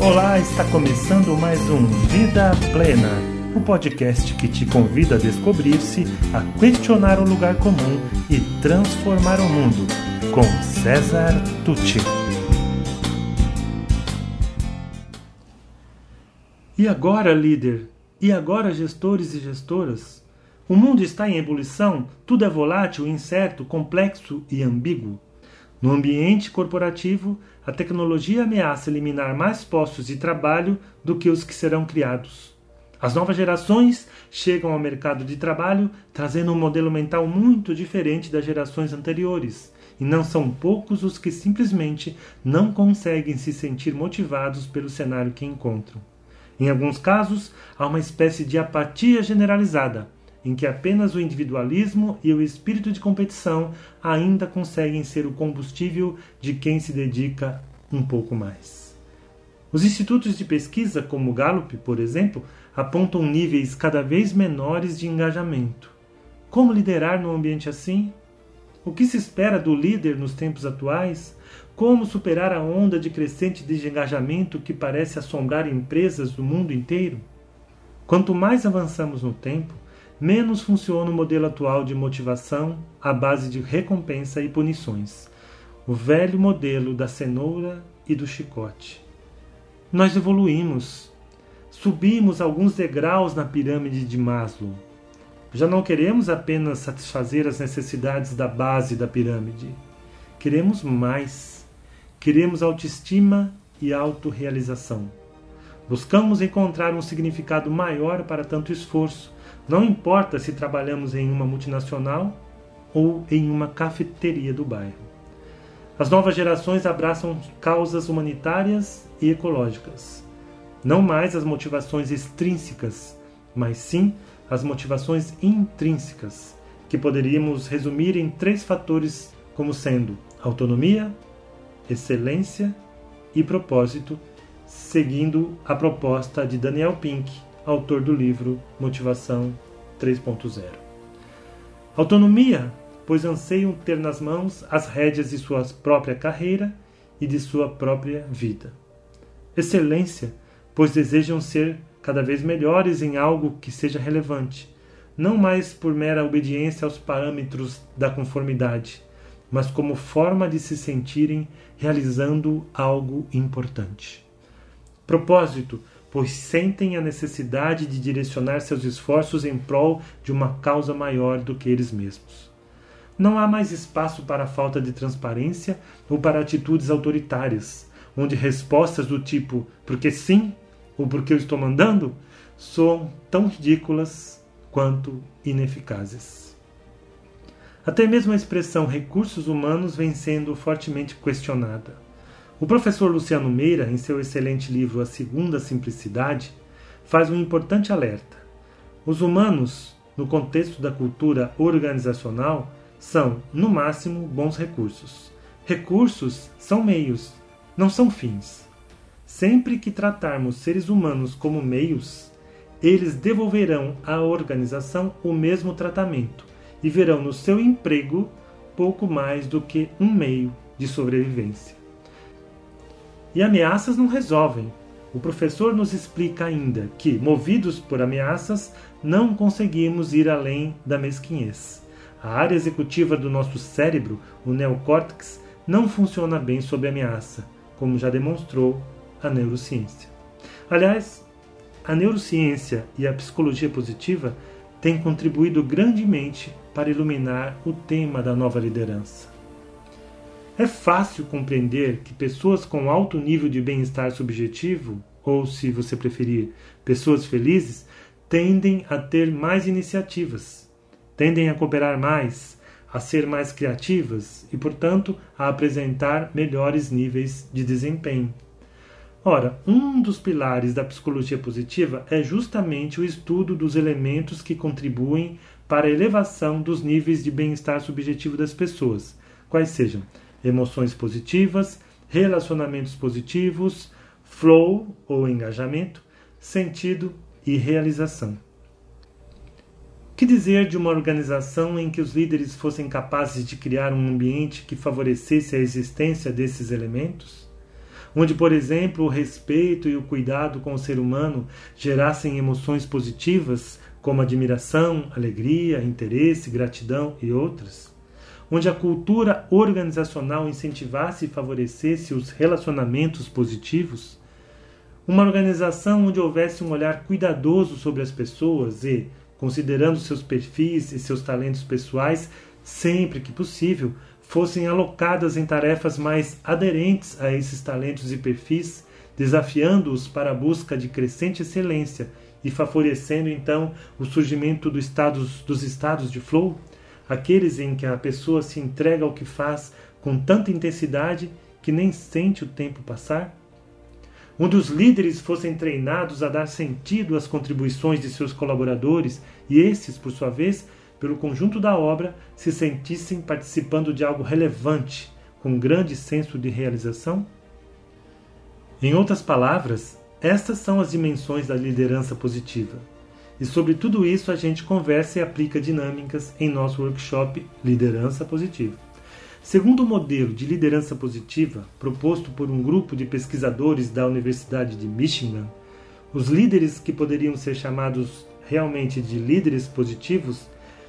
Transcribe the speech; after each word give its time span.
Olá, 0.00 0.38
está 0.38 0.64
começando 0.70 1.36
mais 1.36 1.58
um 1.68 1.84
Vida 2.06 2.52
Plena, 2.72 3.10
o 3.52 3.58
um 3.58 3.62
podcast 3.64 4.32
que 4.34 4.46
te 4.46 4.64
convida 4.64 5.16
a 5.16 5.18
descobrir-se, 5.18 6.04
a 6.32 6.40
questionar 6.56 7.18
o 7.18 7.28
lugar 7.28 7.56
comum 7.56 7.98
e 8.30 8.38
transformar 8.62 9.40
o 9.40 9.48
mundo, 9.48 9.88
com 10.32 10.44
César 10.62 11.32
Tucci. 11.64 11.98
E 16.78 16.86
agora, 16.86 17.34
líder? 17.34 17.90
E 18.20 18.30
agora, 18.30 18.72
gestores 18.72 19.34
e 19.34 19.40
gestoras? 19.40 20.24
O 20.68 20.76
mundo 20.76 21.02
está 21.02 21.28
em 21.28 21.38
ebulição, 21.38 22.06
tudo 22.24 22.44
é 22.44 22.48
volátil, 22.48 23.04
incerto, 23.04 23.64
complexo 23.64 24.44
e 24.48 24.62
ambíguo. 24.62 25.18
No 25.80 25.92
ambiente 25.92 26.50
corporativo, 26.50 27.38
a 27.64 27.70
tecnologia 27.70 28.42
ameaça 28.42 28.90
eliminar 28.90 29.36
mais 29.36 29.62
postos 29.62 30.06
de 30.06 30.16
trabalho 30.16 30.76
do 31.04 31.16
que 31.16 31.30
os 31.30 31.44
que 31.44 31.54
serão 31.54 31.84
criados. 31.84 32.56
As 33.00 33.14
novas 33.14 33.36
gerações 33.36 34.08
chegam 34.28 34.72
ao 34.72 34.78
mercado 34.78 35.24
de 35.24 35.36
trabalho 35.36 35.88
trazendo 36.12 36.52
um 36.52 36.58
modelo 36.58 36.90
mental 36.90 37.28
muito 37.28 37.72
diferente 37.72 38.28
das 38.28 38.44
gerações 38.44 38.92
anteriores, 38.92 39.72
e 40.00 40.04
não 40.04 40.24
são 40.24 40.50
poucos 40.50 41.04
os 41.04 41.16
que 41.16 41.30
simplesmente 41.30 42.16
não 42.44 42.72
conseguem 42.72 43.36
se 43.36 43.52
sentir 43.52 43.94
motivados 43.94 44.66
pelo 44.66 44.88
cenário 44.88 45.32
que 45.32 45.46
encontram. 45.46 46.00
Em 46.58 46.68
alguns 46.68 46.98
casos, 46.98 47.52
há 47.78 47.86
uma 47.86 48.00
espécie 48.00 48.44
de 48.44 48.58
apatia 48.58 49.22
generalizada, 49.22 50.08
em 50.44 50.54
que 50.54 50.66
apenas 50.66 51.14
o 51.14 51.20
individualismo 51.20 52.18
e 52.22 52.32
o 52.32 52.40
espírito 52.40 52.92
de 52.92 53.00
competição 53.00 53.72
ainda 54.02 54.46
conseguem 54.46 55.04
ser 55.04 55.26
o 55.26 55.32
combustível 55.32 56.16
de 56.40 56.54
quem 56.54 56.80
se 56.80 56.92
dedica 56.92 57.62
um 57.92 58.02
pouco 58.02 58.34
mais. 58.34 58.96
Os 59.70 59.84
institutos 59.84 60.38
de 60.38 60.44
pesquisa, 60.44 61.02
como 61.02 61.30
o 61.30 61.34
Gallup, 61.34 61.76
por 61.78 62.00
exemplo, 62.00 62.42
apontam 62.74 63.22
níveis 63.22 63.74
cada 63.74 64.02
vez 64.02 64.32
menores 64.32 64.98
de 64.98 65.06
engajamento. 65.06 65.90
Como 66.48 66.72
liderar 66.72 67.20
num 67.20 67.34
ambiente 67.34 67.68
assim? 67.68 68.12
O 68.84 68.92
que 68.92 69.04
se 69.04 69.18
espera 69.18 69.58
do 69.58 69.74
líder 69.74 70.16
nos 70.16 70.32
tempos 70.32 70.64
atuais? 70.64 71.36
Como 71.76 72.06
superar 72.06 72.52
a 72.52 72.62
onda 72.62 72.98
de 72.98 73.10
crescente 73.10 73.62
desengajamento 73.62 74.58
que 74.58 74.72
parece 74.72 75.18
assombrar 75.18 75.68
empresas 75.68 76.32
do 76.32 76.42
mundo 76.42 76.72
inteiro? 76.72 77.20
Quanto 78.06 78.34
mais 78.34 78.64
avançamos 78.64 79.22
no 79.22 79.34
tempo, 79.34 79.74
menos 80.20 80.62
funciona 80.62 81.10
o 81.10 81.14
modelo 81.14 81.46
atual 81.46 81.84
de 81.84 81.94
motivação 81.94 82.78
à 83.00 83.12
base 83.12 83.48
de 83.48 83.60
recompensa 83.60 84.42
e 84.42 84.48
punições, 84.48 85.28
o 85.86 85.94
velho 85.94 86.38
modelo 86.38 86.94
da 86.94 87.06
cenoura 87.06 87.84
e 88.06 88.14
do 88.14 88.26
chicote. 88.26 89.04
Nós 89.92 90.16
evoluímos, 90.16 91.10
subimos 91.70 92.40
alguns 92.40 92.74
degraus 92.74 93.34
na 93.34 93.44
pirâmide 93.44 94.04
de 94.04 94.18
Maslow. 94.18 94.74
Já 95.52 95.66
não 95.66 95.82
queremos 95.82 96.28
apenas 96.28 96.80
satisfazer 96.80 97.46
as 97.46 97.58
necessidades 97.58 98.34
da 98.34 98.46
base 98.46 98.96
da 98.96 99.06
pirâmide. 99.06 99.74
Queremos 100.38 100.82
mais. 100.82 101.66
Queremos 102.20 102.62
autoestima 102.62 103.54
e 103.80 103.92
autorrealização. 103.94 105.17
Buscamos 105.88 106.42
encontrar 106.42 106.94
um 106.94 107.00
significado 107.00 107.70
maior 107.70 108.24
para 108.24 108.44
tanto 108.44 108.72
esforço, 108.72 109.32
não 109.66 109.82
importa 109.82 110.38
se 110.38 110.52
trabalhamos 110.52 111.14
em 111.14 111.30
uma 111.30 111.46
multinacional 111.46 112.36
ou 112.92 113.24
em 113.30 113.50
uma 113.50 113.68
cafeteria 113.68 114.52
do 114.52 114.64
bairro. 114.64 115.08
As 115.98 116.10
novas 116.10 116.34
gerações 116.34 116.86
abraçam 116.86 117.40
causas 117.60 118.08
humanitárias 118.08 119.08
e 119.20 119.30
ecológicas. 119.30 120.22
Não 120.84 121.02
mais 121.02 121.34
as 121.34 121.42
motivações 121.42 122.10
extrínsecas, 122.10 123.18
mas 123.54 123.78
sim 123.78 124.14
as 124.48 124.62
motivações 124.62 125.34
intrínsecas, 125.42 126.54
que 126.88 126.96
poderíamos 126.96 127.66
resumir 127.66 128.16
em 128.16 128.30
três 128.30 128.62
fatores 128.62 129.34
como 129.54 129.74
sendo 129.74 130.16
autonomia, 130.40 131.12
excelência 131.90 132.74
e 133.34 133.42
propósito, 133.42 134.18
seguindo 134.68 135.56
a 135.64 135.74
proposta 135.74 136.46
de 136.46 136.58
Daniel 136.58 136.94
Pink, 136.96 137.32
autor 137.64 138.02
do 138.02 138.12
livro 138.12 138.60
Motivação 138.78 139.54
3.0. 139.98 140.62
Autonomia, 141.96 142.70
pois 143.06 143.24
anseiam 143.24 143.72
ter 143.72 143.96
nas 143.96 144.20
mãos 144.20 144.62
as 144.70 144.86
rédeas 144.86 145.30
de 145.30 145.38
sua 145.38 145.64
própria 145.82 146.14
carreira 146.14 146.74
e 147.18 147.26
de 147.26 147.40
sua 147.40 147.70
própria 147.70 148.26
vida. 148.30 148.74
Excelência, 149.56 150.34
pois 150.74 150.92
desejam 150.92 151.40
ser 151.40 151.78
cada 152.02 152.22
vez 152.22 152.42
melhores 152.42 153.00
em 153.00 153.16
algo 153.16 153.56
que 153.62 153.72
seja 153.72 153.98
relevante, 153.98 154.72
não 155.16 155.38
mais 155.38 155.72
por 155.72 155.94
mera 155.94 156.24
obediência 156.24 156.84
aos 156.84 156.98
parâmetros 156.98 157.80
da 157.96 158.10
conformidade, 158.10 159.02
mas 159.50 159.70
como 159.70 159.96
forma 159.96 160.46
de 160.46 160.58
se 160.58 160.76
sentirem 160.76 161.48
realizando 161.78 162.66
algo 162.74 163.26
importante. 163.32 164.27
Propósito, 165.08 165.80
pois 166.10 166.32
sentem 166.32 166.94
a 166.94 167.00
necessidade 167.00 167.86
de 167.86 167.98
direcionar 167.98 168.60
seus 168.60 168.84
esforços 168.84 169.42
em 169.42 169.56
prol 169.56 170.02
de 170.22 170.30
uma 170.30 170.58
causa 170.58 170.92
maior 170.92 171.38
do 171.38 171.54
que 171.54 171.70
eles 171.70 171.90
mesmos. 171.90 172.50
Não 173.18 173.38
há 173.38 173.46
mais 173.46 173.72
espaço 173.72 174.24
para 174.24 174.46
falta 174.46 174.82
de 174.82 174.92
transparência 174.92 175.78
ou 176.10 176.18
para 176.18 176.40
atitudes 176.40 176.90
autoritárias, 176.90 177.90
onde 178.14 178.36
respostas 178.36 179.06
do 179.06 179.18
tipo 179.18 179.66
porque 179.86 180.10
sim 180.10 180.54
ou 180.98 181.06
porque 181.06 181.32
eu 181.32 181.38
estou 181.38 181.56
mandando 181.56 182.14
soam 182.54 183.10
tão 183.30 183.46
ridículas 183.46 184.44
quanto 184.70 185.24
ineficazes. 185.42 186.54
Até 187.86 188.06
mesmo 188.06 188.34
a 188.34 188.36
expressão 188.36 188.84
recursos 188.84 189.48
humanos 189.48 189.96
vem 189.96 190.14
sendo 190.14 190.54
fortemente 190.54 191.14
questionada. 191.14 192.07
O 192.60 192.66
professor 192.66 193.08
Luciano 193.08 193.48
Meira, 193.48 193.88
em 193.88 193.96
seu 193.96 194.18
excelente 194.18 194.72
livro 194.72 195.00
A 195.00 195.06
Segunda 195.06 195.60
Simplicidade, 195.60 196.52
faz 197.04 197.30
um 197.30 197.36
importante 197.36 197.92
alerta. 197.92 198.36
Os 199.06 199.20
humanos, 199.20 199.96
no 200.16 200.26
contexto 200.26 200.82
da 200.82 200.90
cultura 200.90 201.52
organizacional, 201.56 202.68
são, 202.98 203.40
no 203.52 203.70
máximo, 203.70 204.26
bons 204.26 204.56
recursos. 204.56 205.30
Recursos 205.66 206.50
são 206.58 206.82
meios, 206.82 207.32
não 207.76 207.88
são 207.88 208.10
fins. 208.10 208.68
Sempre 209.24 209.78
que 209.78 209.92
tratarmos 209.92 210.56
seres 210.56 210.88
humanos 210.88 211.36
como 211.36 211.62
meios, 211.62 212.32
eles 212.82 213.14
devolverão 213.14 213.96
à 214.02 214.20
organização 214.20 215.14
o 215.22 215.32
mesmo 215.32 215.74
tratamento 215.74 216.44
e 216.82 216.90
verão 216.90 217.22
no 217.22 217.32
seu 217.32 217.60
emprego 217.60 218.28
pouco 218.74 219.06
mais 219.06 219.46
do 219.46 219.60
que 219.60 219.88
um 220.00 220.12
meio 220.12 220.52
de 220.76 220.88
sobrevivência. 220.88 221.77
E 223.38 223.42
ameaças 223.44 223.96
não 223.96 224.08
resolvem. 224.08 224.72
O 225.14 225.20
professor 225.20 225.72
nos 225.72 225.92
explica 225.92 226.46
ainda 226.46 226.90
que, 226.98 227.20
movidos 227.20 227.78
por 227.78 228.02
ameaças, 228.02 228.74
não 229.00 229.32
conseguimos 229.32 230.12
ir 230.12 230.28
além 230.28 230.74
da 230.84 230.98
mesquinhez. 230.98 231.80
A 232.20 232.30
área 232.30 232.56
executiva 232.56 233.16
do 233.16 233.30
nosso 233.30 233.56
cérebro, 233.56 234.18
o 234.44 234.52
neocórtex, 234.52 235.40
não 235.64 235.88
funciona 235.88 236.36
bem 236.36 236.60
sob 236.60 236.88
ameaça, 236.88 237.48
como 237.78 237.96
já 237.96 238.10
demonstrou 238.10 238.82
a 239.22 239.30
neurociência. 239.30 240.10
Aliás, 240.68 241.24
a 241.84 241.94
neurociência 241.94 242.86
e 242.98 243.06
a 243.06 243.12
psicologia 243.12 243.68
positiva 243.68 244.36
têm 244.80 244.98
contribuído 244.98 245.62
grandemente 245.62 246.52
para 246.74 246.90
iluminar 246.90 247.56
o 247.64 247.72
tema 247.72 248.20
da 248.20 248.34
nova 248.34 248.58
liderança. 248.58 249.37
É 250.58 250.66
fácil 250.66 251.24
compreender 251.26 251.98
que 251.98 252.12
pessoas 252.12 252.64
com 252.64 252.90
alto 252.90 253.16
nível 253.16 253.48
de 253.48 253.60
bem-estar 253.62 254.10
subjetivo, 254.10 255.00
ou 255.22 255.46
se 255.46 255.70
você 255.70 255.96
preferir, 255.96 256.48
pessoas 256.84 257.24
felizes, 257.24 257.86
tendem 258.28 258.84
a 258.90 258.98
ter 258.98 259.30
mais 259.30 259.68
iniciativas, 259.68 260.68
tendem 261.16 261.48
a 261.48 261.54
cooperar 261.54 261.96
mais, 261.96 262.58
a 262.92 262.98
ser 262.98 263.24
mais 263.24 263.52
criativas 263.52 264.48
e, 264.52 264.56
portanto, 264.56 265.16
a 265.38 265.48
apresentar 265.48 266.32
melhores 266.34 266.90
níveis 266.90 267.48
de 267.52 267.62
desempenho. 267.62 268.34
Ora, 269.24 269.60
um 269.64 270.02
dos 270.02 270.18
pilares 270.18 270.74
da 270.74 270.82
psicologia 270.82 271.38
positiva 271.38 272.04
é 272.10 272.20
justamente 272.20 273.00
o 273.00 273.04
estudo 273.04 273.54
dos 273.54 273.76
elementos 273.76 274.42
que 274.42 274.56
contribuem 274.56 275.38
para 275.68 275.86
a 275.86 275.90
elevação 275.90 276.60
dos 276.60 276.82
níveis 276.82 277.22
de 277.22 277.30
bem-estar 277.30 277.80
subjetivo 277.80 278.36
das 278.36 278.52
pessoas, 278.52 279.16
quais 279.48 279.68
sejam 279.68 280.02
emoções 280.44 280.94
positivas, 280.94 281.80
relacionamentos 282.08 282.94
positivos, 282.94 283.92
flow 284.22 284.96
ou 285.06 285.28
engajamento, 285.28 286.02
sentido 286.38 287.14
e 287.46 287.56
realização. 287.56 288.38
Que 290.16 290.26
dizer 290.26 290.68
de 290.68 290.76
uma 290.76 290.90
organização 290.90 291.78
em 291.78 291.90
que 291.90 292.00
os 292.00 292.14
líderes 292.14 292.56
fossem 292.56 292.88
capazes 292.88 293.46
de 293.46 293.56
criar 293.56 293.92
um 293.92 294.08
ambiente 294.08 294.64
que 294.66 294.74
favorecesse 294.74 295.54
a 295.54 295.58
existência 295.58 296.32
desses 296.32 296.70
elementos? 296.70 297.48
onde, 298.14 298.34
por 298.34 298.52
exemplo, 298.52 299.04
o 299.04 299.08
respeito 299.08 299.88
e 299.88 299.96
o 299.96 300.02
cuidado 300.02 300.60
com 300.60 300.74
o 300.74 300.78
ser 300.78 300.98
humano 300.98 301.46
gerassem 301.76 302.38
emoções 302.38 302.84
positivas, 302.84 303.78
como 304.00 304.22
admiração, 304.22 305.10
alegria, 305.14 305.82
interesse, 305.82 306.50
gratidão 306.50 307.16
e 307.22 307.32
outras, 307.32 307.94
onde 308.50 308.68
a 308.68 308.74
cultura 308.74 309.46
organizacional 309.50 310.48
incentivasse 310.48 311.26
e 311.26 311.28
favorecesse 311.28 312.14
os 312.14 312.30
relacionamentos 312.30 313.28
positivos, 313.28 314.18
uma 315.06 315.22
organização 315.22 316.06
onde 316.06 316.20
houvesse 316.20 316.62
um 316.62 316.70
olhar 316.70 317.04
cuidadoso 317.04 317.76
sobre 317.76 318.02
as 318.02 318.10
pessoas 318.10 318.84
e, 318.84 319.08
considerando 319.38 319.98
seus 319.98 320.22
perfis 320.22 320.92
e 320.92 320.98
seus 320.98 321.22
talentos 321.22 321.62
pessoais, 321.62 322.30
sempre 322.62 323.20
que 323.20 323.32
possível, 323.32 323.92
fossem 324.20 324.66
alocadas 324.66 325.38
em 325.38 325.46
tarefas 325.46 325.96
mais 325.96 326.38
aderentes 326.44 327.18
a 327.20 327.32
esses 327.32 327.62
talentos 327.62 328.12
e 328.12 328.18
perfis, 328.18 328.86
desafiando-os 329.16 330.06
para 330.06 330.30
a 330.30 330.34
busca 330.34 330.76
de 330.76 330.88
crescente 330.88 331.42
excelência 331.42 332.10
e 332.44 332.50
favorecendo 332.50 333.28
então 333.28 333.72
o 333.98 334.04
surgimento 334.04 334.70
do 334.70 334.78
estados, 334.78 335.40
dos 335.40 335.62
estados 335.62 336.12
de 336.12 336.20
flow, 336.20 336.60
aqueles 337.08 337.58
em 337.58 337.74
que 337.74 337.86
a 337.86 337.96
pessoa 337.96 338.42
se 338.42 338.60
entrega 338.60 339.04
ao 339.04 339.12
que 339.12 339.24
faz 339.24 339.72
com 340.00 340.18
tanta 340.18 340.50
intensidade 340.50 341.30
que 341.62 341.72
nem 341.72 341.90
sente 341.92 342.44
o 342.44 342.48
tempo 342.48 342.82
passar? 342.82 343.34
Onde 344.38 344.56
os 344.56 344.68
líderes 344.68 345.20
fossem 345.20 345.54
treinados 345.54 346.22
a 346.22 346.28
dar 346.28 346.46
sentido 346.46 347.16
às 347.16 347.26
contribuições 347.26 348.00
de 348.00 348.08
seus 348.08 348.32
colaboradores 348.32 349.20
e 349.48 349.58
esses, 349.58 349.98
por 349.98 350.12
sua 350.12 350.30
vez, 350.30 350.68
pelo 351.00 351.16
conjunto 351.16 351.58
da 351.58 351.76
obra, 351.76 352.14
se 352.36 352.52
sentissem 352.52 353.20
participando 353.20 353.92
de 353.92 354.04
algo 354.04 354.22
relevante, 354.22 355.12
com 355.40 355.58
grande 355.58 355.96
senso 355.96 356.38
de 356.38 356.48
realização? 356.48 357.26
Em 358.80 358.94
outras 358.94 359.20
palavras, 359.20 359.98
estas 360.20 360.58
são 360.58 360.80
as 360.80 360.92
dimensões 360.92 361.46
da 361.48 361.54
liderança 361.54 362.14
positiva. 362.14 362.78
E 363.40 363.44
sobre 363.44 363.74
tudo 363.74 364.04
isso 364.04 364.32
a 364.32 364.36
gente 364.36 364.64
conversa 364.64 365.18
e 365.18 365.22
aplica 365.22 365.60
dinâmicas 365.60 366.34
em 366.40 366.48
nosso 366.48 366.82
workshop 366.82 367.46
Liderança 367.64 368.24
Positiva. 368.24 368.76
Segundo 369.42 369.82
o 369.82 369.86
modelo 369.86 370.34
de 370.34 370.44
liderança 370.44 370.94
positiva 370.94 371.64
proposto 371.78 372.30
por 372.30 372.50
um 372.50 372.62
grupo 372.62 372.96
de 372.96 373.06
pesquisadores 373.06 373.88
da 373.88 374.06
Universidade 374.06 374.76
de 374.76 374.86
Michigan, 374.86 375.46
os 376.12 376.28
líderes 376.28 376.78
que 376.78 376.92
poderiam 376.92 377.36
ser 377.36 377.54
chamados 377.54 378.26
realmente 378.46 379.00
de 379.00 379.18
líderes 379.18 379.66
positivos 379.66 380.48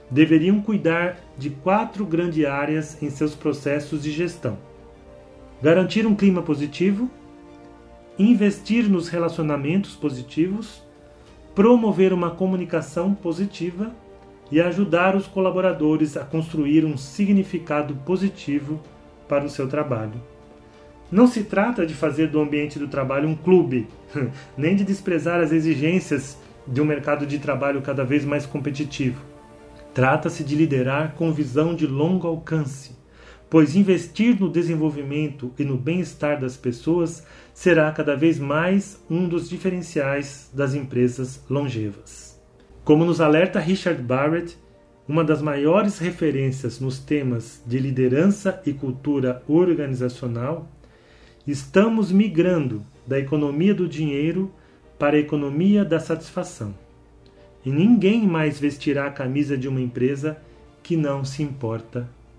deveriam 0.09 0.61
cuidar 0.61 1.19
de 1.37 1.49
quatro 1.49 2.05
grandes 2.05 2.45
áreas 2.45 3.01
em 3.01 3.09
seus 3.09 3.35
processos 3.35 4.03
de 4.03 4.11
gestão: 4.11 4.57
garantir 5.61 6.05
um 6.07 6.15
clima 6.15 6.41
positivo, 6.41 7.09
investir 8.17 8.89
nos 8.89 9.07
relacionamentos 9.07 9.95
positivos, 9.95 10.81
promover 11.55 12.13
uma 12.13 12.31
comunicação 12.31 13.13
positiva 13.13 13.91
e 14.51 14.59
ajudar 14.59 15.15
os 15.15 15.27
colaboradores 15.27 16.17
a 16.17 16.23
construir 16.23 16.85
um 16.85 16.97
significado 16.97 17.95
positivo 18.05 18.79
para 19.27 19.45
o 19.45 19.49
seu 19.49 19.67
trabalho. 19.67 20.21
Não 21.11 21.27
se 21.27 21.43
trata 21.43 21.85
de 21.85 21.93
fazer 21.93 22.27
do 22.27 22.39
ambiente 22.39 22.77
do 22.77 22.87
trabalho 22.87 23.27
um 23.27 23.35
clube, 23.35 23.87
nem 24.57 24.75
de 24.75 24.83
desprezar 24.83 25.39
as 25.39 25.51
exigências 25.51 26.37
de 26.67 26.81
um 26.81 26.85
mercado 26.85 27.25
de 27.25 27.39
trabalho 27.39 27.81
cada 27.81 28.03
vez 28.03 28.23
mais 28.23 28.45
competitivo. 28.45 29.21
Trata-se 29.93 30.43
de 30.43 30.55
liderar 30.55 31.15
com 31.15 31.31
visão 31.31 31.73
de 31.73 31.87
longo 31.87 32.27
alcance, 32.27 32.95
pois 33.49 33.75
investir 33.75 34.39
no 34.39 34.49
desenvolvimento 34.49 35.51
e 35.57 35.63
no 35.63 35.75
bem-estar 35.75 36.39
das 36.39 36.55
pessoas 36.55 37.25
será 37.53 37.91
cada 37.91 38.15
vez 38.15 38.37
mais 38.37 39.03
um 39.09 39.27
dos 39.27 39.49
diferenciais 39.49 40.49
das 40.53 40.75
empresas 40.75 41.43
longevas. 41.49 42.39
Como 42.83 43.03
nos 43.03 43.19
alerta 43.19 43.59
Richard 43.59 44.01
Barrett, 44.01 44.57
uma 45.07 45.23
das 45.23 45.41
maiores 45.41 45.97
referências 45.97 46.79
nos 46.79 46.99
temas 46.99 47.63
de 47.65 47.79
liderança 47.79 48.61
e 48.65 48.73
cultura 48.73 49.41
organizacional, 49.47 50.69
estamos 51.47 52.11
migrando 52.11 52.85
da 53.07 53.17
economia 53.17 53.73
do 53.73 53.87
dinheiro 53.87 54.53
para 54.99 55.17
a 55.17 55.19
economia 55.19 55.83
da 55.83 55.99
satisfação 55.99 56.75
e 57.65 57.71
ninguém 57.71 58.27
mais 58.27 58.59
vestirá 58.59 59.07
a 59.07 59.11
camisa 59.11 59.57
de 59.57 59.67
uma 59.67 59.81
empresa 59.81 60.37
que 60.83 60.95
não 60.95 61.25
se 61.25 61.43
importa 61.43 62.09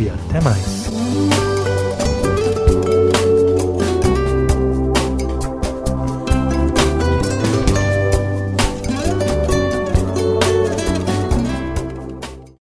e 0.00 0.08
até 0.08 0.40
mais. 0.40 0.90